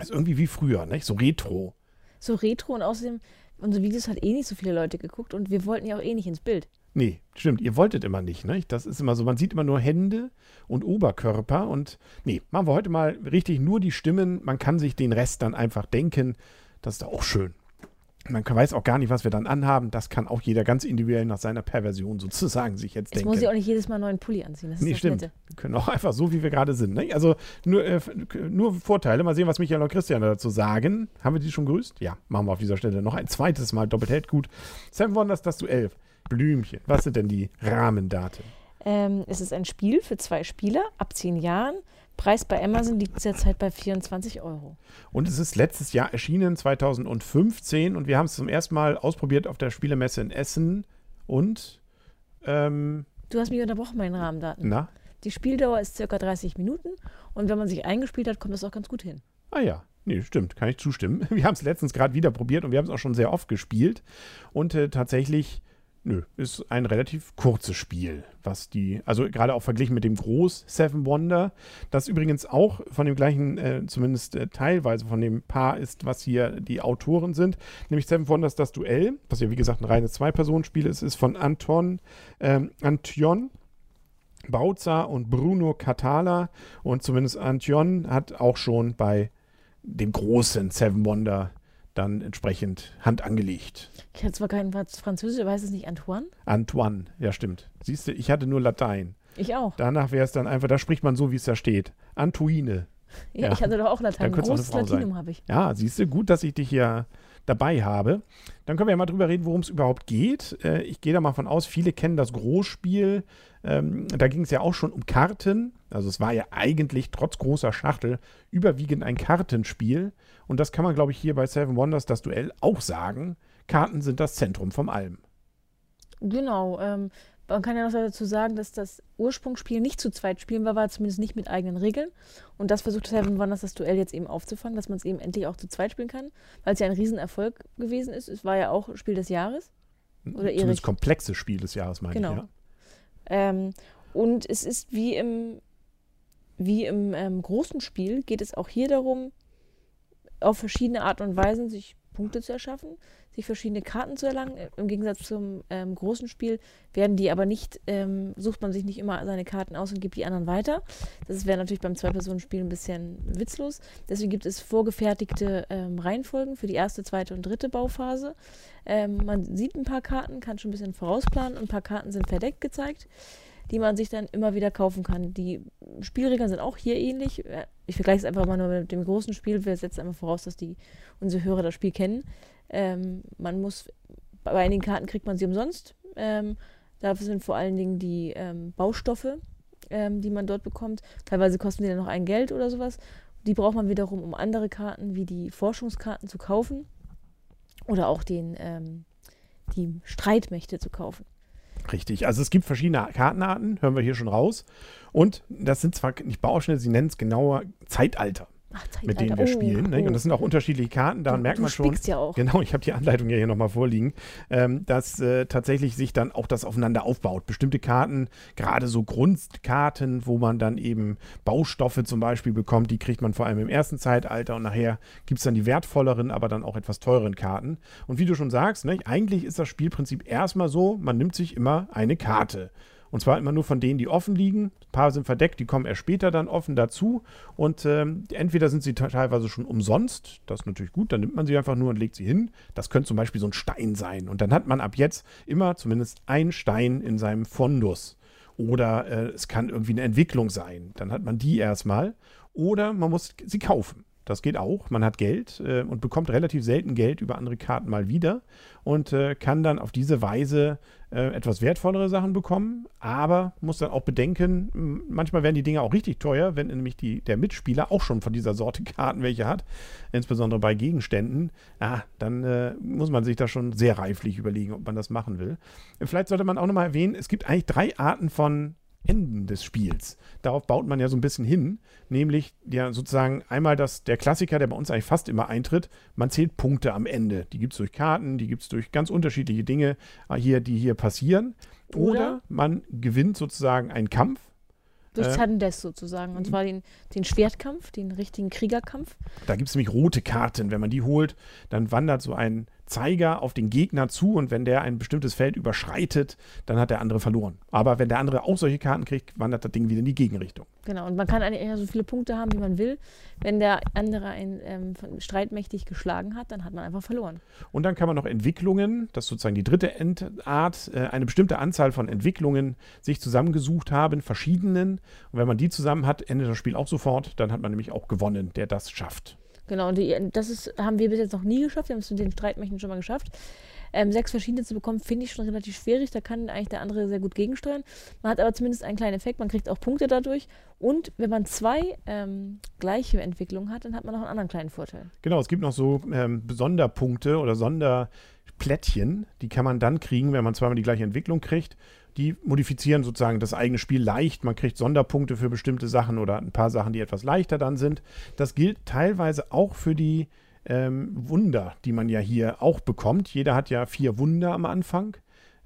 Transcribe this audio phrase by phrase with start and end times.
[0.00, 1.04] Ist irgendwie wie früher, nicht?
[1.04, 1.74] So retro.
[2.18, 3.20] So retro und außerdem,
[3.58, 6.14] unsere Videos hat eh nicht so viele Leute geguckt und wir wollten ja auch eh
[6.14, 6.68] nicht ins Bild.
[6.94, 7.60] Nee, stimmt.
[7.60, 8.62] Ihr wolltet immer nicht, ne?
[8.68, 9.24] Das ist immer so.
[9.24, 10.30] Man sieht immer nur Hände
[10.68, 11.68] und Oberkörper.
[11.68, 14.40] Und nee, machen wir heute mal richtig nur die Stimmen.
[14.44, 16.36] Man kann sich den Rest dann einfach denken.
[16.82, 17.54] Das ist doch auch schön.
[18.28, 19.90] Man kann, weiß auch gar nicht, was wir dann anhaben.
[19.90, 23.28] Das kann auch jeder ganz individuell nach seiner Perversion sozusagen sich jetzt, jetzt denken.
[23.28, 24.70] muss ich auch nicht jedes Mal einen neuen Pulli anziehen.
[24.70, 25.20] Das ist nee, stimmt.
[25.20, 25.32] Nette.
[25.48, 26.94] Wir können auch einfach so, wie wir gerade sind.
[26.94, 27.12] Ne?
[27.12, 27.34] Also
[27.66, 28.00] nur, äh,
[28.48, 29.24] nur Vorteile.
[29.24, 31.08] Mal sehen, was Michael und Christian dazu sagen.
[31.22, 32.00] Haben wir die schon grüßt?
[32.00, 33.88] Ja, machen wir auf dieser Stelle noch ein zweites Mal.
[33.88, 34.48] Doppelt hält gut.
[34.90, 35.90] Seven Wonders, das Duell.
[36.28, 36.80] Blümchen.
[36.86, 38.44] Was sind denn die Rahmendaten?
[38.84, 41.76] Ähm, es ist ein Spiel für zwei Spieler ab zehn Jahren.
[42.16, 44.76] Preis bei Amazon liegt derzeit bei 24 Euro.
[45.10, 47.96] Und es ist letztes Jahr erschienen, 2015.
[47.96, 50.86] Und wir haben es zum ersten Mal ausprobiert auf der Spielemesse in Essen.
[51.26, 51.80] Und,
[52.44, 54.68] ähm, Du hast mich unterbrochen bei den Rahmendaten.
[54.68, 54.88] na?
[55.24, 56.90] Die Spieldauer ist circa 30 Minuten
[57.32, 59.22] und wenn man sich eingespielt hat, kommt das auch ganz gut hin.
[59.50, 61.26] Ah ja, nee, stimmt, kann ich zustimmen.
[61.30, 63.48] Wir haben es letztens gerade wieder probiert und wir haben es auch schon sehr oft
[63.48, 64.02] gespielt.
[64.52, 65.62] Und äh, tatsächlich,
[66.04, 70.64] nö, ist ein relativ kurzes Spiel, was die, also gerade auch verglichen mit dem Groß
[70.66, 71.52] Seven Wonder,
[71.90, 76.22] das übrigens auch von dem gleichen, äh, zumindest äh, teilweise von dem Paar ist, was
[76.22, 80.12] hier die Autoren sind, nämlich Seven Wonders das Duell, was ja wie gesagt ein reines
[80.12, 82.00] Zwei-Personen-Spiel ist, ist von Anton,
[82.40, 83.50] ähm, Antion
[84.48, 86.50] Bautza und Bruno Catala.
[86.82, 89.30] Und zumindest Antion hat auch schon bei
[89.82, 91.50] dem großen Seven Wonder
[91.94, 93.90] dann entsprechend Hand angelegt.
[94.14, 96.26] Ich hatte zwar kein Französisch, aber heißt es nicht Antoine?
[96.44, 97.70] Antoine, ja stimmt.
[97.82, 99.14] Siehst du, ich hatte nur Latein.
[99.36, 99.74] Ich auch.
[99.76, 101.92] Danach wäre es dann einfach, da spricht man so, wie es da steht.
[102.14, 102.86] Antoine.
[103.32, 103.52] Ja, Ja.
[103.52, 104.32] ich hatte doch auch Latein.
[104.32, 104.86] Dann auch Großes sein.
[104.86, 105.42] Latinum habe ich.
[105.48, 107.06] Ja, siehst du, gut, dass ich dich hier
[107.46, 108.22] dabei habe.
[108.66, 110.56] Dann können wir ja mal drüber reden, worum es überhaupt geht.
[110.64, 113.22] Äh, ich gehe da mal von aus, viele kennen das Großspiel.
[113.62, 115.72] Ähm, da ging es ja auch schon um Karten.
[115.94, 118.18] Also es war ja eigentlich trotz großer Schachtel
[118.50, 120.12] überwiegend ein Kartenspiel.
[120.46, 123.36] Und das kann man, glaube ich, hier bei Seven Wonders, das Duell, auch sagen.
[123.68, 125.18] Karten sind das Zentrum vom Allem.
[126.20, 126.80] Genau.
[126.80, 127.10] Ähm,
[127.46, 130.88] man kann ja noch dazu sagen, dass das Ursprungsspiel nicht zu zweit spielen war, war
[130.88, 132.10] zumindest nicht mit eigenen Regeln.
[132.56, 135.46] Und das versucht Seven Wonders das Duell jetzt eben aufzufangen, dass man es eben endlich
[135.46, 136.32] auch zu zweit spielen kann,
[136.64, 138.28] weil es ja ein Riesenerfolg gewesen ist.
[138.28, 139.70] Es war ja auch Spiel des Jahres.
[140.26, 142.32] Oder Zumindest komplexes Spiel des Jahres, meine Genau.
[142.32, 142.36] ich.
[142.38, 142.48] Ja.
[143.26, 143.74] Ähm,
[144.14, 145.60] und es ist wie im,
[146.58, 149.32] wie im ähm, großen Spiel, geht es auch hier darum,
[150.40, 152.96] auf verschiedene Art und Weisen sich Punkte zu erschaffen,
[153.32, 154.56] sich verschiedene Karten zu erlangen.
[154.76, 156.60] Im Gegensatz zum ähm, großen Spiel
[156.94, 160.16] werden die aber nicht, ähm, sucht man sich nicht immer seine Karten aus und gibt
[160.16, 160.82] die anderen weiter.
[161.26, 163.80] Das wäre natürlich beim Zwei-Personen-Spiel ein bisschen witzlos.
[164.08, 168.36] Deswegen gibt es vorgefertigte ähm, Reihenfolgen für die erste, zweite und dritte Bauphase.
[168.86, 172.12] Ähm, man sieht ein paar Karten, kann schon ein bisschen vorausplanen und ein paar Karten
[172.12, 173.08] sind verdeckt gezeigt,
[173.70, 175.34] die man sich dann immer wieder kaufen kann.
[175.34, 175.62] Die
[176.00, 177.44] Spielregeln sind auch hier ähnlich.
[177.44, 179.64] Äh, Ich vergleiche es einfach mal nur mit dem großen Spiel.
[179.64, 180.76] Wir setzen einfach voraus, dass die
[181.20, 182.24] unsere Hörer das Spiel kennen.
[182.70, 183.90] Ähm, man muss,
[184.42, 185.94] bei einigen Karten kriegt man sie umsonst.
[186.16, 186.56] Ähm,
[187.00, 189.38] dafür sind vor allen Dingen die ähm, Baustoffe,
[189.90, 191.02] ähm, die man dort bekommt.
[191.24, 192.98] Teilweise kosten die dann noch ein Geld oder sowas.
[193.46, 196.86] Die braucht man wiederum, um andere Karten wie die Forschungskarten zu kaufen
[197.86, 199.04] oder auch den, ähm,
[199.76, 201.26] die Streitmächte zu kaufen.
[201.92, 202.26] Richtig.
[202.26, 204.64] Also es gibt verschiedene Kartenarten, hören wir hier schon raus.
[205.12, 209.44] Und das sind zwar nicht Bauausschnitte, sie nennen es genauer Zeitalter, Ach, mit denen wir
[209.44, 209.94] Oh, spielen.
[209.94, 210.06] Oh.
[210.06, 211.86] Und das sind auch unterschiedliche Karten, daran du, merkt du man schon.
[211.86, 212.34] spickst ja auch.
[212.34, 214.12] Genau, ich habe die Anleitung ja hier nochmal vorliegen,
[214.50, 217.46] ähm, dass äh, tatsächlich sich dann auch das aufeinander aufbaut.
[217.46, 223.22] Bestimmte Karten, gerade so Grundkarten, wo man dann eben Baustoffe zum Beispiel bekommt, die kriegt
[223.22, 226.62] man vor allem im ersten Zeitalter und nachher gibt es dann die wertvolleren, aber dann
[226.62, 227.78] auch etwas teureren Karten.
[228.06, 231.56] Und wie du schon sagst, ne, eigentlich ist das Spielprinzip erstmal so, man nimmt sich
[231.56, 232.70] immer eine Karte.
[233.14, 234.64] Und zwar immer nur von denen, die offen liegen.
[234.64, 237.22] Ein paar sind verdeckt, die kommen erst später dann offen dazu.
[237.54, 241.46] Und ähm, entweder sind sie teilweise schon umsonst, das ist natürlich gut, dann nimmt man
[241.46, 242.50] sie einfach nur und legt sie hin.
[242.74, 244.28] Das könnte zum Beispiel so ein Stein sein.
[244.28, 248.18] Und dann hat man ab jetzt immer zumindest ein Stein in seinem Fundus.
[248.56, 250.90] Oder äh, es kann irgendwie eine Entwicklung sein.
[250.96, 252.16] Dann hat man die erstmal.
[252.52, 254.04] Oder man muss sie kaufen.
[254.24, 254.90] Das geht auch.
[254.90, 258.42] Man hat Geld äh, und bekommt relativ selten Geld über andere Karten mal wieder
[258.82, 260.78] und äh, kann dann auf diese Weise
[261.10, 262.86] äh, etwas wertvollere Sachen bekommen.
[263.00, 267.20] Aber muss dann auch bedenken, manchmal werden die Dinge auch richtig teuer, wenn nämlich die,
[267.20, 269.64] der Mitspieler auch schon von dieser Sorte Karten welche hat,
[270.12, 271.50] insbesondere bei Gegenständen.
[271.78, 275.38] Ah, dann äh, muss man sich da schon sehr reiflich überlegen, ob man das machen
[275.38, 275.58] will.
[276.00, 278.74] Vielleicht sollte man auch nochmal erwähnen, es gibt eigentlich drei Arten von
[279.06, 280.16] Enden des Spiels.
[280.42, 281.78] Darauf baut man ja so ein bisschen hin,
[282.08, 286.30] nämlich ja sozusagen einmal das, der Klassiker, der bei uns eigentlich fast immer eintritt, man
[286.30, 287.46] zählt Punkte am Ende.
[287.52, 289.96] Die gibt es durch Karten, die gibt es durch ganz unterschiedliche Dinge
[290.28, 291.54] äh, hier, die hier passieren.
[291.94, 294.40] Oder, Oder man gewinnt sozusagen einen Kampf.
[295.14, 296.36] Durch äh, sozusagen.
[296.36, 296.82] Und zwar den,
[297.14, 299.16] den Schwertkampf, den richtigen Kriegerkampf.
[299.46, 300.72] Da gibt es nämlich rote Karten.
[300.72, 301.36] Wenn man die holt,
[301.68, 305.56] dann wandert so ein Zeiger auf den Gegner zu und wenn der ein bestimmtes Feld
[305.56, 306.36] überschreitet,
[306.66, 307.58] dann hat der andere verloren.
[307.70, 310.66] Aber wenn der andere auch solche Karten kriegt, wandert das Ding wieder in die Gegenrichtung.
[310.84, 312.98] Genau, und man kann eigentlich so viele Punkte haben, wie man will.
[313.40, 317.40] Wenn der andere einen ähm, streitmächtig geschlagen hat, dann hat man einfach verloren.
[317.72, 321.58] Und dann kann man noch Entwicklungen, das ist sozusagen die dritte Endart, äh, eine bestimmte
[321.58, 325.00] Anzahl von Entwicklungen sich zusammengesucht haben, verschiedenen.
[325.32, 327.38] Und wenn man die zusammen hat, endet das Spiel auch sofort.
[327.40, 329.38] Dann hat man nämlich auch gewonnen, der das schafft.
[329.66, 331.88] Genau, und die, das ist, haben wir bis jetzt noch nie geschafft.
[331.88, 333.28] Wir haben es mit den Streitmächten schon mal geschafft.
[333.92, 336.10] Ähm, sechs verschiedene zu bekommen, finde ich schon relativ schwierig.
[336.10, 337.84] Da kann eigentlich der andere sehr gut gegensteuern.
[338.22, 340.48] Man hat aber zumindest einen kleinen Effekt, man kriegt auch Punkte dadurch.
[340.80, 344.70] Und wenn man zwei ähm, gleiche Entwicklungen hat, dann hat man noch einen anderen kleinen
[344.70, 345.06] Vorteil.
[345.22, 350.42] Genau, es gibt noch so ähm, Sonderpunkte oder Sonderplättchen, die kann man dann kriegen, wenn
[350.42, 351.76] man zweimal die gleiche Entwicklung kriegt
[352.16, 354.44] die modifizieren sozusagen das eigene Spiel leicht.
[354.44, 358.02] Man kriegt Sonderpunkte für bestimmte Sachen oder ein paar Sachen, die etwas leichter dann sind.
[358.36, 360.28] Das gilt teilweise auch für die
[360.66, 363.28] ähm, Wunder, die man ja hier auch bekommt.
[363.28, 365.16] Jeder hat ja vier Wunder am Anfang,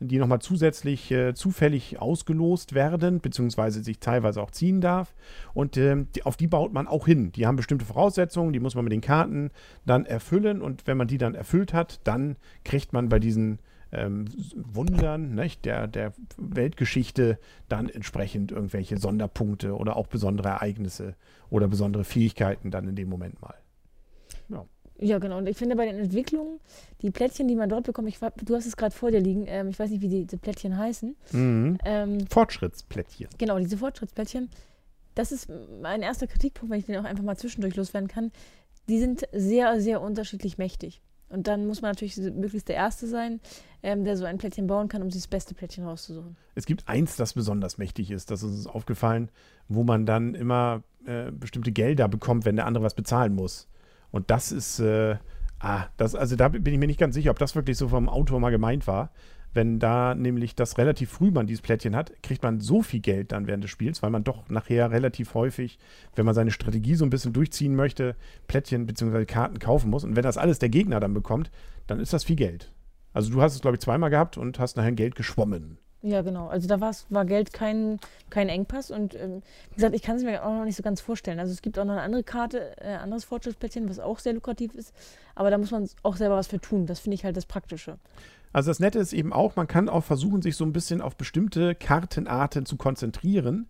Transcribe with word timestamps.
die 0.00 0.19
nochmal 0.19 0.41
zusätzlich 0.41 1.11
äh, 1.11 1.35
zufällig 1.35 2.00
ausgelost 2.00 2.75
werden, 2.75 3.21
beziehungsweise 3.21 3.83
sich 3.83 3.99
teilweise 3.99 4.43
auch 4.43 4.50
ziehen 4.50 4.81
darf. 4.81 5.15
Und 5.55 5.77
äh, 5.77 6.05
die, 6.15 6.25
auf 6.25 6.37
die 6.37 6.47
baut 6.47 6.73
man 6.73 6.87
auch 6.87 7.06
hin. 7.06 7.33
Die 7.33 7.47
haben 7.47 7.56
bestimmte 7.56 7.85
Voraussetzungen, 7.85 8.53
die 8.53 8.61
muss 8.61 8.75
man 8.75 8.85
mit 8.85 8.93
den 8.93 9.00
Karten 9.00 9.50
dann 9.87 10.05
erfüllen. 10.05 10.62
Und 10.62 10.87
wenn 10.87 10.97
man 10.97 11.09
die 11.09 11.19
dann 11.19 11.35
erfüllt 11.35 11.75
hat, 11.75 12.00
dann 12.05 12.37
kriegt 12.65 12.93
man 12.93 13.09
bei 13.09 13.19
diesen 13.19 13.59
ähm, 13.93 14.26
Wundern 14.55 15.35
nicht, 15.35 15.64
der, 15.64 15.87
der 15.87 16.12
Weltgeschichte 16.37 17.38
dann 17.69 17.88
entsprechend 17.88 18.52
irgendwelche 18.52 18.99
Sonderpunkte 18.99 19.76
oder 19.76 19.96
auch 19.96 20.06
besondere 20.06 20.49
Ereignisse 20.49 21.14
oder 21.50 21.69
besondere 21.69 22.05
Fähigkeiten 22.05 22.70
dann 22.70 22.88
in 22.88 22.96
dem 22.96 23.08
Moment 23.08 23.40
mal. 23.40 23.55
Ja. 24.49 24.64
Ja, 25.00 25.19
genau. 25.19 25.38
Und 25.38 25.49
ich 25.49 25.56
finde 25.56 25.76
bei 25.76 25.87
den 25.87 25.96
Entwicklungen, 25.96 26.58
die 27.02 27.12
Plättchen, 27.12 27.46
die 27.46 27.55
man 27.55 27.69
dort 27.69 27.85
bekommt, 27.85 28.08
ich, 28.08 28.19
du 28.19 28.56
hast 28.56 28.67
es 28.67 28.76
gerade 28.76 28.94
vor 28.94 29.12
dir 29.12 29.20
liegen, 29.20 29.44
ähm, 29.46 29.69
ich 29.69 29.79
weiß 29.79 29.90
nicht, 29.90 30.02
wie 30.02 30.08
die, 30.08 30.25
diese 30.25 30.38
Plättchen 30.38 30.76
heißen. 30.76 31.14
Mhm. 31.31 31.79
Ähm, 31.85 32.26
Fortschrittsplättchen. 32.29 33.29
Genau, 33.38 33.61
diese 33.61 33.76
Fortschrittsplättchen. 33.76 34.50
Das 35.14 35.31
ist 35.31 35.49
mein 35.81 36.02
erster 36.02 36.26
Kritikpunkt, 36.26 36.73
wenn 36.73 36.81
ich 36.81 36.87
den 36.87 36.96
auch 36.96 37.05
einfach 37.05 37.23
mal 37.23 37.37
zwischendurch 37.37 37.76
loswerden 37.76 38.08
kann. 38.08 38.32
Die 38.88 38.99
sind 38.99 39.29
sehr, 39.32 39.81
sehr 39.81 40.00
unterschiedlich 40.00 40.58
mächtig. 40.58 41.00
Und 41.29 41.47
dann 41.47 41.67
muss 41.67 41.83
man 41.83 41.91
natürlich 41.91 42.17
möglichst 42.17 42.69
der 42.69 42.77
Erste 42.77 43.07
sein, 43.07 43.41
ähm, 43.83 44.05
der 44.05 44.17
so 44.17 44.25
ein 44.25 44.39
Plättchen 44.39 44.67
bauen 44.67 44.89
kann, 44.89 45.03
um 45.03 45.11
sich 45.11 45.23
das 45.23 45.29
beste 45.29 45.55
Plättchen 45.55 45.85
rauszusuchen. 45.85 46.37
Es 46.55 46.65
gibt 46.65 46.89
eins, 46.89 47.17
das 47.17 47.35
besonders 47.35 47.79
mächtig 47.79 48.11
ist. 48.11 48.31
Das 48.31 48.43
ist 48.43 48.51
uns 48.51 48.67
aufgefallen, 48.67 49.31
wo 49.69 49.85
man 49.85 50.07
dann 50.07 50.35
immer 50.35 50.83
äh, 51.05 51.31
bestimmte 51.31 51.73
Gelder 51.73 52.09
bekommt, 52.09 52.45
wenn 52.45 52.57
der 52.57 52.67
andere 52.67 52.85
was 52.85 52.95
bezahlen 52.95 53.35
muss. 53.35 53.69
Und 54.11 54.31
das 54.31 54.53
ist, 54.53 54.81
äh, 54.81 55.17
ah, 55.61 55.87
das, 55.97 56.15
also 56.15 56.35
da 56.37 56.49
bin 56.49 56.73
ich 56.73 56.79
mir 56.79 56.87
nicht 56.87 57.01
ganz 57.01 57.15
sicher, 57.15 57.31
ob 57.31 57.39
das 57.39 57.55
wirklich 57.55 57.77
so 57.77 57.89
vom 57.89 58.09
Autor 58.09 58.41
mal 58.41 58.51
gemeint 58.51 58.87
war. 58.87 59.11
Wenn 59.59 59.81
da 59.81 60.15
nämlich 60.15 60.55
das 60.55 60.79
relativ 60.79 61.11
früh 61.11 61.33
man 61.33 61.49
dieses 61.49 61.63
Plättchen 61.63 61.97
hat, 61.97 62.13
kriegt 62.23 62.45
man 62.45 62.61
so 62.61 62.81
viel 62.81 63.01
Geld 63.01 63.33
dann 63.33 63.49
während 63.49 63.65
des 63.65 63.73
Spiels, 63.73 64.05
weil 64.05 64.11
man 64.11 64.23
doch 64.23 64.49
nachher 64.49 64.93
relativ 64.93 65.35
häufig, 65.35 65.81
wenn 66.15 66.25
man 66.25 66.37
seine 66.37 66.53
Strategie 66.53 66.95
so 66.95 67.05
ein 67.05 67.11
bisschen 67.11 67.33
durchziehen 67.33 67.75
möchte, 67.75 68.15
Plättchen 68.47 68.87
bzw. 68.87 69.25
Karten 69.25 69.59
kaufen 69.59 69.91
muss. 69.91 70.05
Und 70.05 70.15
wenn 70.15 70.23
das 70.23 70.39
alles 70.39 70.61
der 70.61 70.69
Gegner 70.69 71.01
dann 71.01 71.13
bekommt, 71.13 71.51
dann 71.89 71.99
ist 71.99 72.13
das 72.13 72.23
viel 72.23 72.37
Geld. 72.37 72.71
Also 73.13 73.33
du 73.33 73.43
hast 73.43 73.57
es, 73.57 73.61
glaube 73.61 73.75
ich, 73.75 73.81
zweimal 73.81 74.11
gehabt 74.11 74.39
und 74.39 74.61
hast 74.61 74.77
nachher 74.77 74.93
Geld 74.93 75.17
geschwommen. 75.17 75.79
Ja, 76.03 76.23
genau. 76.23 76.47
Also 76.47 76.69
da 76.69 76.81
war 76.81 77.25
Geld 77.25 77.53
kein, 77.53 77.99
kein 78.31 78.49
Engpass. 78.49 78.93
Und 78.93 79.17
ähm, 79.17 79.43
wie 79.71 79.75
gesagt, 79.75 79.97
ich 79.97 80.03
kann 80.03 80.15
es 80.15 80.23
mir 80.23 80.45
auch 80.45 80.53
noch 80.53 80.67
nicht 80.67 80.77
so 80.77 80.85
ganz 80.85 81.01
vorstellen. 81.01 81.41
Also 81.41 81.53
es 81.53 81.63
gibt 81.63 81.81
auch 81.81 81.85
noch 81.85 81.95
eine 81.95 82.03
andere 82.03 82.23
Karte, 82.23 82.77
äh, 82.81 82.95
anderes 82.95 83.25
Fortschrittsplättchen, 83.25 83.89
was 83.89 83.99
auch 83.99 84.21
sehr 84.21 84.35
lukrativ 84.35 84.77
ist. 84.77 84.95
Aber 85.35 85.50
da 85.50 85.59
muss 85.59 85.73
man 85.73 85.88
auch 86.05 86.15
selber 86.15 86.37
was 86.37 86.47
für 86.47 86.61
tun. 86.61 86.87
Das 86.87 87.00
finde 87.00 87.17
ich 87.17 87.25
halt 87.25 87.37
das 87.37 87.47
Praktische. 87.47 87.99
Also 88.52 88.71
das 88.71 88.81
Nette 88.81 88.99
ist 88.99 89.12
eben 89.12 89.33
auch, 89.33 89.57
man 89.57 89.67
kann 89.67 89.88
auch 89.88 90.05
versuchen, 90.05 90.43
sich 90.43 90.57
so 90.57 90.64
ein 90.64 90.73
bisschen 90.73 91.00
auf 91.00 91.17
bestimmte 91.17 91.75
Kartenarten 91.75 92.67
zu 92.67 92.76
konzentrieren. 92.76 93.69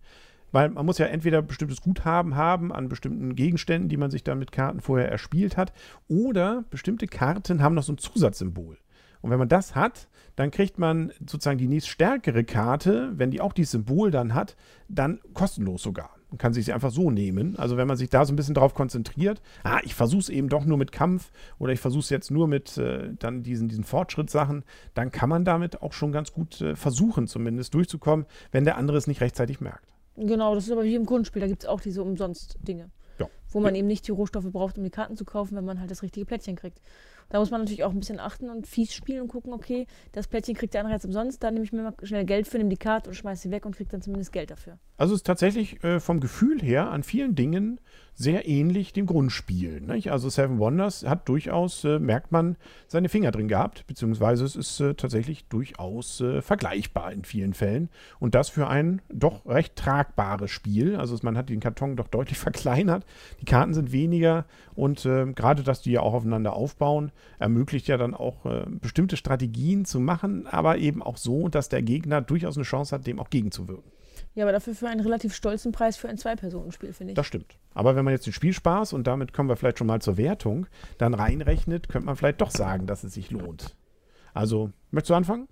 Weil 0.51 0.69
man 0.69 0.85
muss 0.85 0.97
ja 0.97 1.05
entweder 1.05 1.41
bestimmtes 1.41 1.81
Guthaben 1.81 2.35
haben 2.35 2.73
an 2.73 2.89
bestimmten 2.89 3.35
Gegenständen, 3.35 3.87
die 3.87 3.97
man 3.97 4.09
sich 4.09 4.23
dann 4.23 4.39
mit 4.39 4.51
Karten 4.51 4.81
vorher 4.81 5.09
erspielt 5.09 5.57
hat, 5.57 5.73
oder 6.07 6.63
bestimmte 6.71 7.05
Karten 7.05 7.61
haben 7.61 7.75
noch 7.75 7.83
so 7.83 7.93
ein 7.93 7.99
Zusatzsymbol. 7.99 8.77
Und 9.21 9.29
wenn 9.29 9.39
man 9.39 9.49
das 9.49 9.75
hat, 9.75 10.07
dann 10.35 10.51
kriegt 10.51 10.79
man 10.79 11.11
sozusagen 11.19 11.57
die 11.57 11.67
nächststärkere 11.67 12.45
Karte, 12.45 13.11
wenn 13.15 13.31
die 13.31 13.41
auch 13.41 13.53
dieses 13.53 13.71
Symbol 13.71 14.11
dann 14.11 14.33
hat, 14.33 14.55
dann 14.87 15.19
kostenlos 15.33 15.83
sogar. 15.83 16.18
Man 16.29 16.37
kann 16.37 16.53
sich 16.53 16.65
sie 16.65 16.73
einfach 16.73 16.91
so 16.91 17.09
nehmen. 17.09 17.57
Also 17.57 17.77
wenn 17.77 17.87
man 17.87 17.97
sich 17.97 18.09
da 18.09 18.23
so 18.25 18.33
ein 18.33 18.35
bisschen 18.35 18.53
drauf 18.53 18.73
konzentriert, 18.73 19.41
ah, 19.63 19.79
ich 19.83 19.95
versuche 19.95 20.21
es 20.21 20.29
eben 20.29 20.49
doch 20.49 20.65
nur 20.65 20.77
mit 20.77 20.91
Kampf 20.91 21.31
oder 21.57 21.73
ich 21.73 21.79
versuche 21.79 22.01
es 22.01 22.09
jetzt 22.09 22.29
nur 22.29 22.47
mit 22.47 22.77
äh, 22.77 23.09
dann 23.17 23.43
diesen, 23.43 23.67
diesen 23.67 23.83
Fortschrittssachen, 23.83 24.63
dann 24.93 25.11
kann 25.11 25.29
man 25.29 25.43
damit 25.43 25.81
auch 25.81 25.93
schon 25.93 26.11
ganz 26.11 26.31
gut 26.31 26.61
äh, 26.61 26.75
versuchen, 26.75 27.27
zumindest 27.27 27.73
durchzukommen, 27.73 28.25
wenn 28.51 28.63
der 28.63 28.77
andere 28.77 28.97
es 28.97 29.07
nicht 29.07 29.21
rechtzeitig 29.21 29.59
merkt. 29.59 29.93
Genau, 30.17 30.53
das 30.53 30.65
ist 30.65 30.71
aber 30.71 30.83
wie 30.83 30.95
im 30.95 31.05
Grundspiel, 31.05 31.41
da 31.41 31.47
gibt 31.47 31.63
es 31.63 31.69
auch 31.69 31.81
diese 31.81 32.03
Umsonst-Dinge. 32.03 32.89
Ja. 33.17 33.27
Wo 33.49 33.59
man 33.59 33.73
ja. 33.73 33.79
eben 33.79 33.87
nicht 33.87 34.07
die 34.07 34.11
Rohstoffe 34.11 34.51
braucht, 34.51 34.77
um 34.77 34.83
die 34.83 34.89
Karten 34.89 35.17
zu 35.17 35.25
kaufen, 35.25 35.55
wenn 35.55 35.65
man 35.65 35.79
halt 35.79 35.91
das 35.91 36.03
richtige 36.03 36.25
Plättchen 36.25 36.55
kriegt. 36.55 36.81
Da 37.29 37.39
muss 37.39 37.51
man 37.51 37.61
natürlich 37.61 37.83
auch 37.83 37.91
ein 37.91 37.99
bisschen 37.99 38.19
achten 38.19 38.49
und 38.49 38.67
fies 38.67 38.93
spielen 38.93 39.21
und 39.21 39.27
gucken, 39.27 39.53
okay, 39.53 39.87
das 40.11 40.27
Plättchen 40.27 40.55
kriegt 40.55 40.73
der 40.73 40.81
andere 40.81 40.95
jetzt 40.95 41.05
umsonst, 41.05 41.43
da 41.43 41.51
nehme 41.51 41.63
ich 41.63 41.71
mir 41.71 41.83
mal 41.83 41.93
schnell 42.03 42.25
Geld 42.25 42.47
für, 42.47 42.57
nehme 42.57 42.69
die 42.69 42.77
Karte 42.77 43.09
und 43.09 43.15
schmeiße 43.15 43.43
sie 43.43 43.51
weg 43.51 43.65
und 43.65 43.75
kriege 43.75 43.89
dann 43.89 44.01
zumindest 44.01 44.31
Geld 44.31 44.51
dafür. 44.51 44.79
Also 44.97 45.13
es 45.13 45.19
ist 45.19 45.27
tatsächlich 45.27 45.83
äh, 45.83 45.99
vom 45.99 46.19
Gefühl 46.19 46.61
her 46.61 46.91
an 46.91 47.03
vielen 47.03 47.35
Dingen 47.35 47.79
sehr 48.19 48.49
ähnlich 48.49 48.91
dem 48.91 49.05
Grundspiel. 49.05 49.79
Nicht? 49.79 50.11
Also 50.11 50.27
Seven 50.27 50.59
Wonders 50.59 51.05
hat 51.07 51.29
durchaus, 51.29 51.85
äh, 51.85 51.99
merkt 51.99 52.33
man, 52.33 52.57
seine 52.87 53.07
Finger 53.07 53.31
drin 53.31 53.47
gehabt, 53.47 53.87
beziehungsweise 53.87 54.43
es 54.43 54.57
ist 54.57 54.81
äh, 54.81 54.93
tatsächlich 54.93 55.47
durchaus 55.47 56.19
äh, 56.19 56.41
vergleichbar 56.41 57.13
in 57.13 57.23
vielen 57.23 57.53
Fällen. 57.53 57.87
Und 58.19 58.35
das 58.35 58.49
für 58.49 58.67
ein 58.67 59.01
doch 59.07 59.45
recht 59.45 59.77
tragbares 59.77 60.51
Spiel. 60.51 60.97
Also 60.97 61.17
man 61.21 61.37
hat 61.37 61.47
den 61.47 61.61
Karton 61.61 61.95
doch 61.95 62.07
deutlich 62.09 62.37
verkleinert, 62.37 63.05
die 63.39 63.45
Karten 63.45 63.73
sind 63.73 63.93
weniger 63.93 64.45
und 64.75 65.05
äh, 65.05 65.31
gerade, 65.31 65.63
dass 65.63 65.81
die 65.81 65.91
ja 65.91 66.01
auch 66.01 66.13
aufeinander 66.13 66.53
aufbauen, 66.53 67.13
ermöglicht 67.39 67.87
ja 67.87 67.97
dann 67.97 68.13
auch 68.13 68.45
äh, 68.45 68.65
bestimmte 68.67 69.17
Strategien 69.17 69.85
zu 69.85 69.99
machen, 69.99 70.47
aber 70.47 70.77
eben 70.77 71.01
auch 71.01 71.17
so, 71.17 71.47
dass 71.47 71.69
der 71.69 71.81
Gegner 71.81 72.21
durchaus 72.21 72.57
eine 72.57 72.65
Chance 72.65 72.95
hat, 72.95 73.07
dem 73.07 73.19
auch 73.19 73.29
gegenzuwirken. 73.29 73.91
Ja, 74.35 74.45
aber 74.45 74.51
dafür 74.51 74.75
für 74.75 74.87
einen 74.87 75.01
relativ 75.01 75.33
stolzen 75.33 75.71
Preis 75.71 75.97
für 75.97 76.07
ein 76.07 76.17
Zwei-Personen-Spiel, 76.17 76.93
finde 76.93 77.11
ich. 77.11 77.15
Das 77.15 77.25
stimmt. 77.25 77.57
Aber 77.73 77.95
wenn 77.95 78.05
man 78.05 78.13
jetzt 78.13 78.25
den 78.25 78.33
Spielspaß 78.33 78.93
und 78.93 79.07
damit 79.07 79.33
kommen 79.33 79.49
wir 79.49 79.55
vielleicht 79.55 79.79
schon 79.79 79.87
mal 79.87 80.01
zur 80.01 80.17
Wertung, 80.17 80.67
dann 80.97 81.13
reinrechnet, 81.13 81.89
könnte 81.89 82.05
man 82.05 82.15
vielleicht 82.15 82.41
doch 82.41 82.51
sagen, 82.51 82.85
dass 82.85 83.03
es 83.03 83.13
sich 83.13 83.31
lohnt. 83.31 83.75
Also, 84.33 84.71
möchtest 84.91 85.09
du 85.09 85.15
anfangen? 85.15 85.47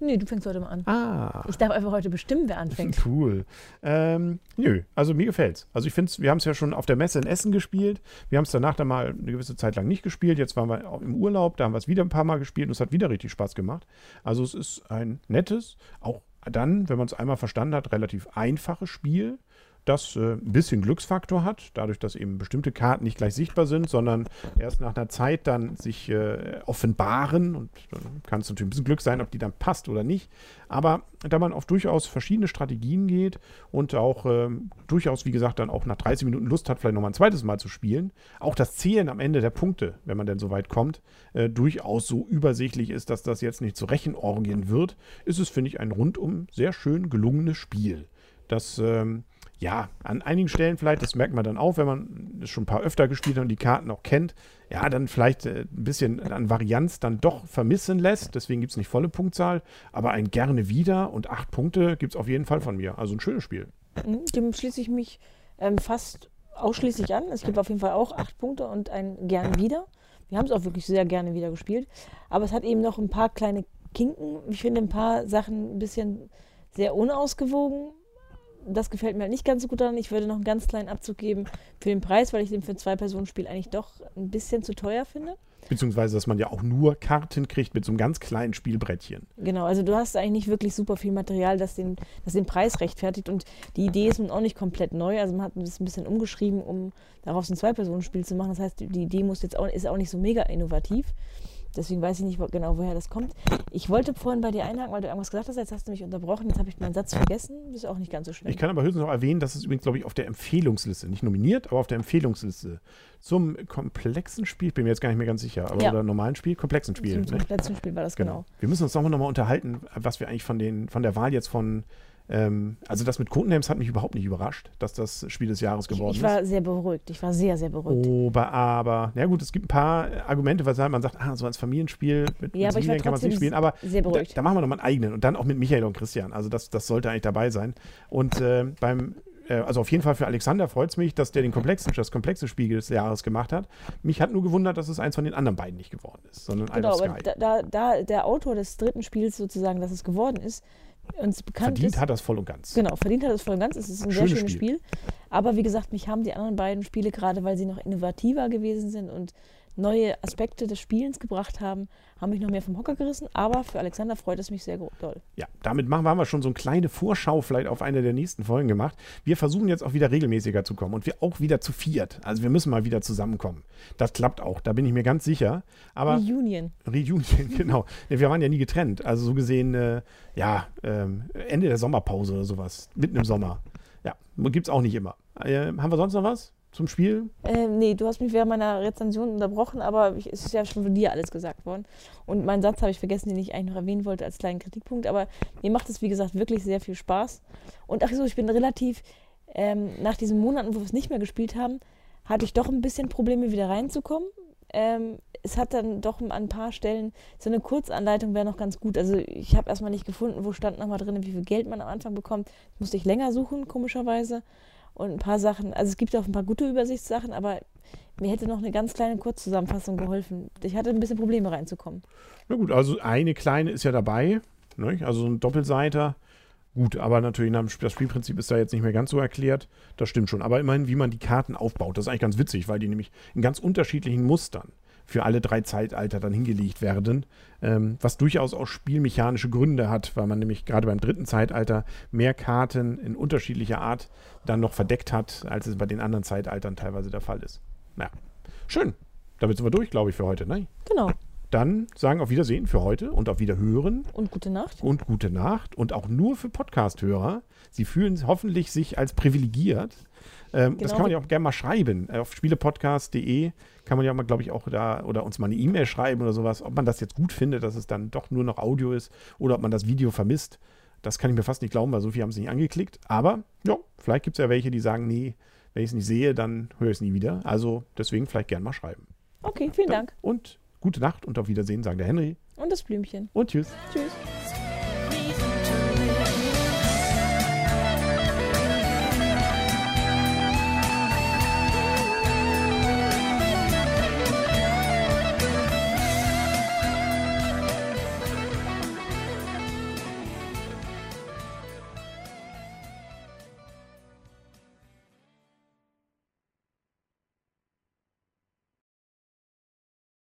Nee, 0.00 0.16
du 0.16 0.26
fängst 0.26 0.46
heute 0.46 0.60
mal 0.60 0.68
an. 0.68 0.82
Ah. 0.86 1.44
Ich 1.48 1.56
darf 1.56 1.70
einfach 1.70 1.90
heute 1.90 2.10
bestimmen, 2.10 2.48
wer 2.48 2.58
anfängt. 2.58 2.98
Cool. 3.08 3.46
Ähm, 3.82 4.38
nö, 4.56 4.82
also 4.94 5.14
mir 5.14 5.26
gefällt's. 5.26 5.66
Also 5.72 5.86
ich 5.86 5.94
finde 5.94 6.12
wir 6.18 6.30
haben 6.30 6.38
es 6.38 6.44
ja 6.44 6.52
schon 6.52 6.74
auf 6.74 6.84
der 6.84 6.96
Messe 6.96 7.18
in 7.18 7.26
Essen 7.26 7.52
gespielt. 7.52 8.02
Wir 8.28 8.38
haben 8.38 8.44
es 8.44 8.50
danach 8.50 8.74
dann 8.74 8.88
mal 8.88 9.06
eine 9.06 9.32
gewisse 9.32 9.56
Zeit 9.56 9.76
lang 9.76 9.88
nicht 9.88 10.02
gespielt. 10.02 10.38
Jetzt 10.38 10.56
waren 10.56 10.68
wir 10.68 10.90
auch 10.90 11.00
im 11.00 11.14
Urlaub, 11.14 11.56
da 11.56 11.64
haben 11.64 11.72
wir 11.72 11.78
es 11.78 11.88
wieder 11.88 12.04
ein 12.04 12.10
paar 12.10 12.24
Mal 12.24 12.38
gespielt 12.38 12.68
und 12.68 12.72
es 12.72 12.80
hat 12.80 12.92
wieder 12.92 13.08
richtig 13.08 13.30
Spaß 13.30 13.54
gemacht. 13.54 13.86
Also 14.24 14.42
es 14.42 14.54
ist 14.54 14.90
ein 14.90 15.20
nettes, 15.28 15.76
auch 16.00 16.22
dann, 16.50 16.88
wenn 16.88 16.98
man 16.98 17.06
es 17.06 17.14
einmal 17.14 17.36
verstanden 17.36 17.74
hat, 17.74 17.92
relativ 17.92 18.28
einfaches 18.34 18.90
Spiel 18.90 19.38
das 19.88 20.16
äh, 20.16 20.34
ein 20.34 20.52
bisschen 20.52 20.82
Glücksfaktor 20.82 21.44
hat, 21.44 21.70
dadurch, 21.74 21.98
dass 21.98 22.14
eben 22.14 22.38
bestimmte 22.38 22.72
Karten 22.72 23.04
nicht 23.04 23.16
gleich 23.16 23.34
sichtbar 23.34 23.66
sind, 23.66 23.88
sondern 23.88 24.28
erst 24.58 24.80
nach 24.80 24.94
einer 24.94 25.08
Zeit 25.08 25.46
dann 25.46 25.76
sich 25.76 26.08
äh, 26.10 26.60
offenbaren. 26.66 27.56
Und 27.56 27.70
dann 27.90 28.22
kann 28.24 28.40
es 28.40 28.48
natürlich 28.48 28.66
ein 28.66 28.70
bisschen 28.70 28.84
Glück 28.84 29.00
sein, 29.00 29.20
ob 29.20 29.30
die 29.30 29.38
dann 29.38 29.52
passt 29.52 29.88
oder 29.88 30.04
nicht. 30.04 30.30
Aber 30.68 31.02
da 31.26 31.38
man 31.38 31.52
auf 31.52 31.64
durchaus 31.64 32.06
verschiedene 32.06 32.48
Strategien 32.48 33.06
geht 33.06 33.40
und 33.72 33.94
auch 33.94 34.26
äh, 34.26 34.48
durchaus, 34.86 35.24
wie 35.24 35.30
gesagt, 35.30 35.58
dann 35.58 35.70
auch 35.70 35.86
nach 35.86 35.96
30 35.96 36.26
Minuten 36.26 36.46
Lust 36.46 36.68
hat, 36.68 36.78
vielleicht 36.78 36.94
nochmal 36.94 37.10
ein 37.10 37.14
zweites 37.14 37.42
Mal 37.42 37.58
zu 37.58 37.68
spielen, 37.68 38.12
auch 38.40 38.54
das 38.54 38.76
Zählen 38.76 39.08
am 39.08 39.20
Ende 39.20 39.40
der 39.40 39.50
Punkte, 39.50 39.94
wenn 40.04 40.16
man 40.16 40.26
denn 40.26 40.38
so 40.38 40.50
weit 40.50 40.68
kommt, 40.68 41.00
äh, 41.32 41.48
durchaus 41.48 42.06
so 42.06 42.26
übersichtlich 42.26 42.90
ist, 42.90 43.10
dass 43.10 43.22
das 43.22 43.40
jetzt 43.40 43.62
nicht 43.62 43.76
zu 43.76 43.86
Rechenorgien 43.86 44.68
wird, 44.68 44.96
ist 45.24 45.38
es, 45.38 45.48
finde 45.48 45.68
ich, 45.68 45.80
ein 45.80 45.92
rundum 45.92 46.46
sehr 46.52 46.72
schön 46.72 47.08
gelungenes 47.08 47.56
Spiel. 47.56 48.06
Das 48.48 48.78
ähm, 48.78 49.24
ja, 49.58 49.88
an 50.04 50.22
einigen 50.22 50.48
Stellen 50.48 50.76
vielleicht, 50.76 51.02
das 51.02 51.16
merkt 51.16 51.34
man 51.34 51.44
dann 51.44 51.58
auch, 51.58 51.76
wenn 51.76 51.86
man 51.86 52.40
es 52.42 52.50
schon 52.50 52.62
ein 52.62 52.66
paar 52.66 52.80
öfter 52.80 53.08
gespielt 53.08 53.36
hat 53.36 53.42
und 53.42 53.48
die 53.48 53.56
Karten 53.56 53.90
auch 53.90 54.02
kennt, 54.02 54.34
ja, 54.70 54.88
dann 54.88 55.08
vielleicht 55.08 55.46
äh, 55.46 55.62
ein 55.62 55.84
bisschen 55.84 56.20
an 56.20 56.48
Varianz 56.48 57.00
dann 57.00 57.20
doch 57.20 57.46
vermissen 57.46 57.98
lässt. 57.98 58.34
Deswegen 58.34 58.60
gibt 58.60 58.70
es 58.70 58.76
nicht 58.76 58.88
volle 58.88 59.08
Punktzahl, 59.08 59.62
aber 59.92 60.10
ein 60.12 60.30
gerne 60.30 60.68
wieder 60.68 61.12
und 61.12 61.30
acht 61.30 61.50
Punkte 61.50 61.96
gibt 61.96 62.14
es 62.14 62.16
auf 62.16 62.28
jeden 62.28 62.44
Fall 62.44 62.60
von 62.60 62.76
mir. 62.76 62.98
Also 62.98 63.14
ein 63.14 63.20
schönes 63.20 63.42
Spiel. 63.42 63.68
Mhm, 64.06 64.24
dem 64.34 64.52
schließe 64.52 64.80
ich 64.80 64.88
mich 64.88 65.18
ähm, 65.58 65.78
fast 65.78 66.30
ausschließlich 66.54 67.12
an. 67.14 67.24
Es 67.32 67.42
gibt 67.42 67.58
auf 67.58 67.68
jeden 67.68 67.80
Fall 67.80 67.92
auch 67.92 68.12
acht 68.12 68.38
Punkte 68.38 68.66
und 68.66 68.90
ein 68.90 69.26
gerne 69.26 69.56
wieder. 69.58 69.86
Wir 70.28 70.38
haben 70.38 70.46
es 70.46 70.52
auch 70.52 70.64
wirklich 70.64 70.86
sehr 70.86 71.04
gerne 71.04 71.34
wieder 71.34 71.50
gespielt. 71.50 71.88
Aber 72.28 72.44
es 72.44 72.52
hat 72.52 72.62
eben 72.62 72.80
noch 72.80 72.98
ein 72.98 73.08
paar 73.08 73.30
kleine 73.30 73.64
Kinken. 73.94 74.38
Ich 74.50 74.60
finde 74.60 74.82
ein 74.82 74.88
paar 74.88 75.26
Sachen 75.26 75.74
ein 75.74 75.78
bisschen 75.78 76.30
sehr 76.70 76.94
unausgewogen 76.94 77.92
das 78.68 78.90
gefällt 78.90 79.16
mir 79.16 79.22
halt 79.22 79.30
nicht 79.30 79.44
ganz 79.44 79.62
so 79.62 79.68
gut 79.68 79.80
daran. 79.80 79.96
Ich 79.96 80.10
würde 80.10 80.26
noch 80.26 80.36
einen 80.36 80.44
ganz 80.44 80.66
kleinen 80.66 80.88
Abzug 80.88 81.18
geben 81.18 81.44
für 81.80 81.88
den 81.88 82.00
Preis, 82.00 82.32
weil 82.32 82.42
ich 82.42 82.50
den 82.50 82.62
für 82.62 82.72
ein 82.72 82.78
Zwei-Personen-Spiel 82.78 83.46
eigentlich 83.46 83.70
doch 83.70 83.90
ein 84.16 84.30
bisschen 84.30 84.62
zu 84.62 84.74
teuer 84.74 85.04
finde. 85.04 85.36
Beziehungsweise, 85.68 86.16
dass 86.16 86.26
man 86.26 86.38
ja 86.38 86.50
auch 86.50 86.62
nur 86.62 86.94
Karten 86.94 87.46
kriegt 87.46 87.74
mit 87.74 87.84
so 87.84 87.92
einem 87.92 87.98
ganz 87.98 88.20
kleinen 88.20 88.54
Spielbrettchen. 88.54 89.26
Genau, 89.36 89.64
also 89.64 89.82
du 89.82 89.94
hast 89.94 90.16
eigentlich 90.16 90.30
nicht 90.30 90.48
wirklich 90.48 90.74
super 90.74 90.96
viel 90.96 91.12
Material, 91.12 91.58
das 91.58 91.74
den, 91.74 91.96
das 92.24 92.32
den 92.32 92.46
Preis 92.46 92.80
rechtfertigt. 92.80 93.28
Und 93.28 93.44
die 93.76 93.84
Idee 93.84 94.08
ist 94.08 94.18
nun 94.18 94.30
auch 94.30 94.40
nicht 94.40 94.56
komplett 94.56 94.92
neu. 94.92 95.20
Also 95.20 95.34
man 95.34 95.44
hat 95.44 95.56
es 95.56 95.78
ein 95.78 95.84
bisschen 95.84 96.06
umgeschrieben, 96.06 96.62
um 96.62 96.92
daraus 97.22 97.50
ein 97.50 97.56
Zwei-Personen-Spiel 97.56 98.24
zu 98.24 98.34
machen. 98.34 98.50
Das 98.50 98.60
heißt, 98.60 98.80
die 98.80 99.02
Idee 99.02 99.22
muss 99.22 99.42
jetzt 99.42 99.58
auch, 99.58 99.66
ist 99.66 99.86
auch 99.86 99.98
nicht 99.98 100.10
so 100.10 100.16
mega 100.16 100.42
innovativ. 100.42 101.06
Deswegen 101.78 102.02
weiß 102.02 102.18
ich 102.18 102.24
nicht 102.26 102.40
genau, 102.50 102.76
woher 102.76 102.92
das 102.92 103.08
kommt. 103.08 103.32
Ich 103.70 103.88
wollte 103.88 104.12
vorhin 104.12 104.40
bei 104.40 104.50
dir 104.50 104.64
einhaken, 104.64 104.92
weil 104.92 105.00
du 105.00 105.06
irgendwas 105.06 105.30
gesagt 105.30 105.48
hast, 105.48 105.56
jetzt 105.56 105.70
hast 105.70 105.86
du 105.86 105.92
mich 105.92 106.02
unterbrochen, 106.02 106.48
jetzt 106.48 106.58
habe 106.58 106.68
ich 106.68 106.78
meinen 106.80 106.92
Satz 106.92 107.14
vergessen. 107.14 107.56
Das 107.68 107.76
ist 107.76 107.84
auch 107.86 107.98
nicht 107.98 108.10
ganz 108.10 108.26
so 108.26 108.32
schlimm. 108.32 108.50
Ich 108.50 108.56
kann 108.56 108.68
aber 108.68 108.82
höchstens 108.82 109.02
noch 109.02 109.10
erwähnen, 109.10 109.38
dass 109.38 109.54
es 109.54 109.64
übrigens, 109.64 109.84
glaube 109.84 109.98
ich, 109.98 110.04
auf 110.04 110.12
der 110.12 110.26
Empfehlungsliste, 110.26 111.08
nicht 111.08 111.22
nominiert, 111.22 111.68
aber 111.68 111.78
auf 111.78 111.86
der 111.86 111.96
Empfehlungsliste 111.96 112.80
zum 113.20 113.56
komplexen 113.68 114.44
Spiel, 114.44 114.72
bin 114.72 114.84
mir 114.84 114.90
jetzt 114.90 115.00
gar 115.00 115.08
nicht 115.08 115.18
mehr 115.18 115.26
ganz 115.26 115.40
sicher, 115.40 115.70
aber 115.70 115.82
ja. 115.82 115.90
oder 115.90 116.02
normalen 116.02 116.34
Spiel, 116.34 116.56
komplexen 116.56 116.96
Spiel. 116.96 117.14
Zum, 117.14 117.26
zum 117.26 117.36
ne? 117.36 117.38
komplexen 117.38 117.76
Spiel 117.76 117.94
war 117.94 118.02
das 118.02 118.16
genau. 118.16 118.32
genau. 118.32 118.44
Wir 118.58 118.68
müssen 118.68 118.82
uns 118.82 118.94
nochmal 118.94 119.10
noch 119.10 119.18
mal 119.18 119.26
unterhalten, 119.26 119.80
was 119.94 120.18
wir 120.18 120.28
eigentlich 120.28 120.44
von, 120.44 120.58
den, 120.58 120.88
von 120.88 121.02
der 121.02 121.14
Wahl 121.14 121.32
jetzt 121.32 121.48
von 121.48 121.84
ähm, 122.28 122.76
also 122.86 123.04
das 123.04 123.18
mit 123.18 123.30
Codenames 123.30 123.70
hat 123.70 123.78
mich 123.78 123.88
überhaupt 123.88 124.14
nicht 124.14 124.24
überrascht, 124.24 124.70
dass 124.78 124.92
das 124.92 125.24
Spiel 125.28 125.48
des 125.48 125.60
Jahres 125.60 125.88
geworden 125.88 126.10
ist. 126.10 126.16
Ich, 126.16 126.22
ich 126.22 126.28
war 126.28 126.40
ist. 126.40 126.48
sehr 126.48 126.60
beruhigt. 126.60 127.10
Ich 127.10 127.22
war 127.22 127.32
sehr, 127.32 127.56
sehr 127.56 127.70
beruhigt. 127.70 128.06
Aber, 128.06 128.52
aber, 128.52 129.12
ja 129.14 129.24
gut, 129.26 129.40
es 129.40 129.52
gibt 129.52 129.66
ein 129.66 129.68
paar 129.68 130.08
Argumente, 130.26 130.66
weshalb 130.66 130.92
man 130.92 131.00
sagt, 131.00 131.16
ah, 131.18 131.34
so 131.36 131.46
als 131.46 131.56
Familienspiel 131.56 132.26
mit, 132.40 132.54
ja, 132.54 132.68
mit 132.68 132.74
Familien 132.74 133.02
kann 133.02 133.12
man 133.12 133.18
es 133.18 133.22
nicht 133.22 133.36
spielen. 133.36 133.54
Aber 133.54 133.74
sehr 133.82 134.02
beruhigt. 134.02 134.32
Da, 134.32 134.34
da, 134.36 134.42
machen 134.42 134.56
wir 134.56 134.60
nochmal 134.60 134.78
einen 134.78 134.86
eigenen 134.86 135.12
und 135.14 135.24
dann 135.24 135.36
auch 135.36 135.44
mit 135.44 135.58
Michael 135.58 135.84
und 135.84 135.96
Christian. 135.96 136.32
Also 136.32 136.48
das, 136.48 136.68
das 136.68 136.86
sollte 136.86 137.08
eigentlich 137.08 137.22
dabei 137.22 137.50
sein. 137.50 137.74
Und 138.10 138.40
äh, 138.40 138.66
beim 138.78 139.14
äh, 139.48 139.54
also 139.54 139.80
auf 139.80 139.90
jeden 139.90 140.02
Fall 140.02 140.14
für 140.14 140.26
Alexander 140.26 140.68
freut 140.68 140.90
es 140.90 140.96
mich, 140.96 141.14
dass 141.14 141.32
der 141.32 141.42
den 141.42 141.52
komplexen, 141.52 141.92
das 141.94 142.10
komplexe 142.10 142.48
Spiel 142.48 142.68
des 142.68 142.88
Jahres 142.88 143.22
gemacht 143.22 143.52
hat. 143.52 143.68
Mich 144.02 144.20
hat 144.20 144.32
nur 144.32 144.42
gewundert, 144.42 144.76
dass 144.76 144.88
es 144.88 145.00
eins 145.00 145.14
von 145.14 145.24
den 145.24 145.34
anderen 145.34 145.56
beiden 145.56 145.76
nicht 145.76 145.90
geworden 145.90 146.22
ist, 146.30 146.44
sondern 146.44 146.68
genau, 146.68 147.02
aber 147.02 147.18
da, 147.38 147.62
da, 147.62 148.02
der 148.02 148.26
Autor 148.26 148.54
des 148.54 148.76
dritten 148.76 149.02
Spiels 149.02 149.36
sozusagen, 149.36 149.80
dass 149.80 149.90
es 149.90 150.04
geworden 150.04 150.36
ist, 150.42 150.62
uns 151.16 151.42
bekannt 151.42 151.78
verdient 151.78 151.94
ist. 151.94 152.00
hat 152.00 152.10
das 152.10 152.20
voll 152.20 152.38
und 152.38 152.44
ganz. 152.44 152.74
Genau, 152.74 152.96
verdient 152.96 153.24
hat 153.24 153.32
das 153.32 153.42
voll 153.42 153.54
und 153.54 153.60
ganz. 153.60 153.76
Es 153.76 153.88
ist 153.88 154.04
ein 154.04 154.12
schönes 154.12 154.30
sehr 154.30 154.38
schönes 154.38 154.52
Spiel. 154.52 154.78
Spiel. 154.78 154.98
Aber 155.30 155.56
wie 155.56 155.62
gesagt, 155.62 155.92
mich 155.92 156.08
haben 156.08 156.24
die 156.24 156.34
anderen 156.34 156.56
beiden 156.56 156.84
Spiele, 156.84 157.10
gerade 157.10 157.44
weil 157.44 157.56
sie 157.56 157.66
noch 157.66 157.78
innovativer 157.78 158.48
gewesen 158.48 158.90
sind 158.90 159.10
und 159.10 159.32
neue 159.78 160.22
Aspekte 160.22 160.66
des 160.66 160.78
Spielens 160.78 161.18
gebracht 161.18 161.60
haben, 161.60 161.88
haben 162.20 162.30
mich 162.30 162.40
noch 162.40 162.50
mehr 162.50 162.62
vom 162.62 162.76
Hocker 162.76 162.96
gerissen. 162.96 163.28
Aber 163.32 163.64
für 163.64 163.78
Alexander 163.78 164.16
freut 164.16 164.38
es 164.38 164.50
mich 164.50 164.64
sehr 164.64 164.78
doll. 165.00 165.16
Ja, 165.36 165.46
damit 165.62 165.88
machen 165.88 166.04
wir, 166.04 166.10
haben 166.10 166.18
wir 166.18 166.26
schon 166.26 166.42
so 166.42 166.48
eine 166.48 166.54
kleine 166.54 166.88
Vorschau 166.88 167.40
vielleicht 167.40 167.68
auf 167.68 167.80
eine 167.80 168.02
der 168.02 168.12
nächsten 168.12 168.44
Folgen 168.44 168.68
gemacht. 168.68 168.96
Wir 169.24 169.36
versuchen 169.36 169.68
jetzt 169.68 169.82
auch 169.82 169.92
wieder 169.92 170.10
regelmäßiger 170.10 170.64
zu 170.64 170.74
kommen 170.74 170.94
und 170.94 171.06
wir 171.06 171.14
auch 171.20 171.40
wieder 171.40 171.60
zu 171.60 171.72
viert. 171.72 172.20
Also 172.24 172.42
wir 172.42 172.50
müssen 172.50 172.70
mal 172.70 172.84
wieder 172.84 173.00
zusammenkommen. 173.00 173.62
Das 173.96 174.12
klappt 174.12 174.40
auch, 174.40 174.60
da 174.60 174.72
bin 174.72 174.84
ich 174.84 174.92
mir 174.92 175.02
ganz 175.02 175.24
sicher. 175.24 175.62
Aber 175.94 176.16
Reunion. 176.16 176.72
Reunion, 176.86 177.24
genau. 177.56 177.86
Wir 178.08 178.28
waren 178.28 178.42
ja 178.42 178.48
nie 178.48 178.58
getrennt. 178.58 179.04
Also 179.04 179.24
so 179.24 179.34
gesehen, 179.34 179.74
äh, 179.74 180.02
ja, 180.34 180.66
äh, 180.82 181.06
Ende 181.48 181.68
der 181.68 181.78
Sommerpause 181.78 182.34
oder 182.34 182.44
sowas. 182.44 182.90
Mitten 182.94 183.16
im 183.16 183.24
Sommer. 183.24 183.60
Ja, 184.04 184.14
gibt 184.50 184.66
es 184.66 184.70
auch 184.70 184.82
nicht 184.82 184.94
immer. 184.94 185.16
Äh, 185.40 185.66
haben 185.66 185.92
wir 185.92 185.96
sonst 185.96 186.14
noch 186.14 186.24
was? 186.24 186.52
Zum 186.78 186.86
Spiel? 186.86 187.28
Ähm, 187.44 187.78
nee, 187.78 187.94
du 187.94 188.06
hast 188.06 188.20
mich 188.20 188.32
während 188.32 188.50
meiner 188.50 188.80
Rezension 188.80 189.30
unterbrochen, 189.30 189.82
aber 189.82 190.16
ich, 190.16 190.32
es 190.32 190.46
ist 190.46 190.54
ja 190.54 190.64
schon 190.64 190.84
von 190.84 190.94
dir 190.94 191.10
alles 191.10 191.32
gesagt 191.32 191.66
worden. 191.66 191.84
Und 192.24 192.46
meinen 192.46 192.62
Satz 192.62 192.80
habe 192.82 192.92
ich 192.92 193.00
vergessen, 193.00 193.30
den 193.30 193.38
ich 193.38 193.52
eigentlich 193.52 193.70
noch 193.70 193.82
erwähnen 193.82 194.04
wollte 194.04 194.24
als 194.24 194.38
kleinen 194.38 194.60
Kritikpunkt. 194.60 195.08
Aber 195.08 195.26
mir 195.60 195.72
macht 195.72 195.90
es, 195.90 196.02
wie 196.02 196.08
gesagt, 196.08 196.36
wirklich 196.36 196.62
sehr 196.62 196.80
viel 196.80 196.94
Spaß. 196.94 197.42
Und 197.88 198.04
ach 198.04 198.12
so, 198.12 198.24
ich 198.24 198.36
bin 198.36 198.48
relativ, 198.48 199.02
ähm, 199.54 199.90
nach 200.00 200.16
diesen 200.16 200.38
Monaten, 200.38 200.72
wo 200.72 200.78
wir 200.78 200.84
es 200.84 200.92
nicht 200.92 201.10
mehr 201.10 201.18
gespielt 201.18 201.56
haben, 201.56 201.80
hatte 202.24 202.44
ich 202.44 202.52
doch 202.52 202.68
ein 202.68 202.80
bisschen 202.80 203.08
Probleme, 203.08 203.50
wieder 203.50 203.68
reinzukommen. 203.68 204.28
Ähm, 204.72 205.18
es 205.42 205.56
hat 205.56 205.74
dann 205.74 206.00
doch 206.00 206.20
an 206.20 206.30
ein 206.30 206.48
paar 206.48 206.70
Stellen 206.70 207.12
so 207.40 207.50
eine 207.50 207.58
Kurzanleitung 207.58 208.34
wäre 208.34 208.44
noch 208.44 208.56
ganz 208.56 208.78
gut. 208.78 208.96
Also 208.96 209.16
ich 209.16 209.56
habe 209.56 209.68
erstmal 209.68 209.90
nicht 209.90 210.04
gefunden, 210.04 210.44
wo 210.44 210.52
stand 210.52 210.78
nochmal 210.78 210.98
drin, 210.98 211.24
wie 211.24 211.32
viel 211.32 211.44
Geld 211.44 211.68
man 211.68 211.80
am 211.80 211.88
Anfang 211.88 212.14
bekommt. 212.14 212.46
Das 212.46 212.80
musste 212.80 212.96
ich 212.96 213.04
länger 213.04 213.32
suchen, 213.32 213.66
komischerweise 213.66 214.44
und 214.98 215.12
ein 215.12 215.18
paar 215.18 215.38
Sachen. 215.38 215.72
Also 215.72 215.90
es 215.90 215.96
gibt 215.96 216.14
auch 216.16 216.26
ein 216.26 216.32
paar 216.32 216.42
gute 216.42 216.68
Übersichtssachen, 216.68 217.32
aber 217.32 217.60
mir 218.20 218.30
hätte 218.30 218.46
noch 218.46 218.58
eine 218.58 218.72
ganz 218.72 218.94
kleine 218.94 219.16
Kurzzusammenfassung 219.16 219.96
geholfen. 219.96 220.50
Ich 220.62 220.76
hatte 220.76 220.90
ein 220.90 221.00
bisschen 221.00 221.16
Probleme 221.16 221.50
reinzukommen. 221.50 222.02
Na 222.48 222.56
gut, 222.56 222.72
also 222.72 222.98
eine 223.00 223.32
kleine 223.32 223.70
ist 223.70 223.84
ja 223.84 223.92
dabei. 223.92 224.40
Ne? 224.76 224.98
Also 225.04 225.26
ein 225.26 225.40
Doppelseiter. 225.40 226.16
Gut, 226.74 226.96
aber 226.96 227.20
natürlich 227.20 227.52
das 227.80 227.92
Spielprinzip 227.92 228.38
ist 228.38 228.50
da 228.50 228.58
jetzt 228.58 228.72
nicht 228.72 228.82
mehr 228.82 228.92
ganz 228.92 229.10
so 229.10 229.18
erklärt. 229.18 229.68
Das 229.96 230.08
stimmt 230.08 230.28
schon. 230.28 230.42
Aber 230.42 230.60
immerhin, 230.60 230.88
wie 230.88 230.96
man 230.96 231.10
die 231.10 231.18
Karten 231.18 231.56
aufbaut, 231.56 231.96
das 231.96 232.04
ist 232.04 232.08
eigentlich 232.08 232.20
ganz 232.20 232.38
witzig, 232.38 232.68
weil 232.68 232.78
die 232.78 232.88
nämlich 232.88 233.10
in 233.34 233.42
ganz 233.42 233.58
unterschiedlichen 233.58 234.24
Mustern 234.24 234.72
für 235.08 235.24
alle 235.24 235.40
drei 235.40 235.62
Zeitalter 235.62 236.20
dann 236.20 236.34
hingelegt 236.34 236.82
werden, 236.82 237.24
ähm, 237.62 237.96
was 238.02 238.18
durchaus 238.18 238.52
auch 238.52 238.66
spielmechanische 238.66 239.48
Gründe 239.48 239.88
hat, 239.88 240.14
weil 240.16 240.26
man 240.26 240.38
nämlich 240.38 240.66
gerade 240.66 240.86
beim 240.86 241.00
dritten 241.00 241.24
Zeitalter 241.24 241.86
mehr 242.12 242.34
Karten 242.34 242.98
in 242.98 243.16
unterschiedlicher 243.16 243.80
Art 243.80 244.10
dann 244.44 244.60
noch 244.60 244.74
verdeckt 244.74 245.10
hat, 245.10 245.46
als 245.48 245.66
es 245.66 245.76
bei 245.76 245.86
den 245.86 246.00
anderen 246.00 246.24
Zeitaltern 246.24 246.76
teilweise 246.76 247.10
der 247.10 247.22
Fall 247.22 247.42
ist. 247.42 247.62
Ja, 247.96 248.10
schön. 248.66 248.92
Damit 249.38 249.56
sind 249.56 249.64
wir 249.64 249.70
durch, 249.70 249.88
glaube 249.88 250.10
ich, 250.10 250.16
für 250.16 250.26
heute. 250.26 250.46
Ne? 250.46 250.66
Genau. 250.86 251.10
Dann 251.50 251.86
sagen 251.96 252.20
auf 252.20 252.30
Wiedersehen 252.30 252.66
für 252.66 252.82
heute 252.82 253.12
und 253.12 253.28
auf 253.28 253.38
Wiederhören. 253.38 254.04
Und 254.12 254.30
gute 254.30 254.50
Nacht. 254.50 254.82
Und 254.82 255.06
gute 255.06 255.30
Nacht. 255.30 255.76
Und 255.76 255.92
auch 255.92 256.08
nur 256.08 256.36
für 256.36 256.50
Podcast-Hörer. 256.50 257.42
Sie 257.70 257.84
fühlen 257.84 258.26
hoffentlich 258.26 258.70
sich 258.70 258.98
als 258.98 259.14
privilegiert, 259.14 259.94
ähm, 260.52 260.72
genau. 260.72 260.82
Das 260.82 260.92
kann 260.92 261.02
man 261.02 261.10
ja 261.10 261.18
auch 261.18 261.28
gerne 261.28 261.42
mal 261.42 261.52
schreiben. 261.52 262.10
Auf 262.10 262.34
spielepodcast.de 262.34 263.52
kann 263.84 263.96
man 263.96 264.06
ja 264.06 264.14
mal, 264.14 264.24
glaube 264.24 264.42
ich, 264.42 264.50
auch 264.50 264.68
da 264.68 265.02
oder 265.04 265.24
uns 265.24 265.38
mal 265.38 265.46
eine 265.46 265.56
E-Mail 265.56 265.86
schreiben 265.86 266.22
oder 266.22 266.32
sowas, 266.32 266.62
ob 266.62 266.74
man 266.74 266.84
das 266.84 267.00
jetzt 267.00 267.14
gut 267.14 267.32
findet, 267.32 267.62
dass 267.62 267.74
es 267.74 267.86
dann 267.86 268.10
doch 268.10 268.30
nur 268.30 268.44
noch 268.44 268.58
Audio 268.58 268.92
ist 268.92 269.12
oder 269.38 269.54
ob 269.56 269.62
man 269.62 269.70
das 269.70 269.86
Video 269.86 270.10
vermisst. 270.10 270.58
Das 271.02 271.18
kann 271.18 271.30
ich 271.30 271.36
mir 271.36 271.42
fast 271.42 271.62
nicht 271.62 271.70
glauben, 271.70 271.92
weil 271.92 272.00
so 272.00 272.10
viele 272.10 272.22
haben 272.22 272.30
es 272.30 272.36
nicht 272.36 272.48
angeklickt. 272.48 272.98
Aber 273.06 273.44
ja, 273.66 273.76
vielleicht 273.98 274.24
gibt 274.24 274.38
es 274.38 274.42
ja 274.42 274.48
welche, 274.48 274.70
die 274.70 274.80
sagen, 274.80 275.06
nee, 275.06 275.36
wenn 275.74 275.84
ich 275.84 275.90
es 275.90 275.94
nicht 275.94 276.06
sehe, 276.06 276.34
dann 276.34 276.70
höre 276.78 276.90
ich 276.90 276.96
es 276.96 277.00
nie 277.00 277.12
wieder. 277.12 277.40
Also 277.44 277.84
deswegen 277.96 278.26
vielleicht 278.26 278.48
gerne 278.48 278.64
mal 278.64 278.72
schreiben. 278.72 279.06
Okay, 279.42 279.70
vielen 279.72 279.88
Dank. 279.88 280.12
Und 280.20 280.58
gute 280.80 281.00
Nacht 281.00 281.26
und 281.26 281.38
auf 281.38 281.48
Wiedersehen, 281.48 281.82
sagen 281.82 281.98
der 281.98 282.06
Henry. 282.06 282.36
Und 282.56 282.70
das 282.70 282.82
Blümchen. 282.82 283.28
Und 283.32 283.50
tschüss. 283.50 283.68
Tschüss. 283.92 284.37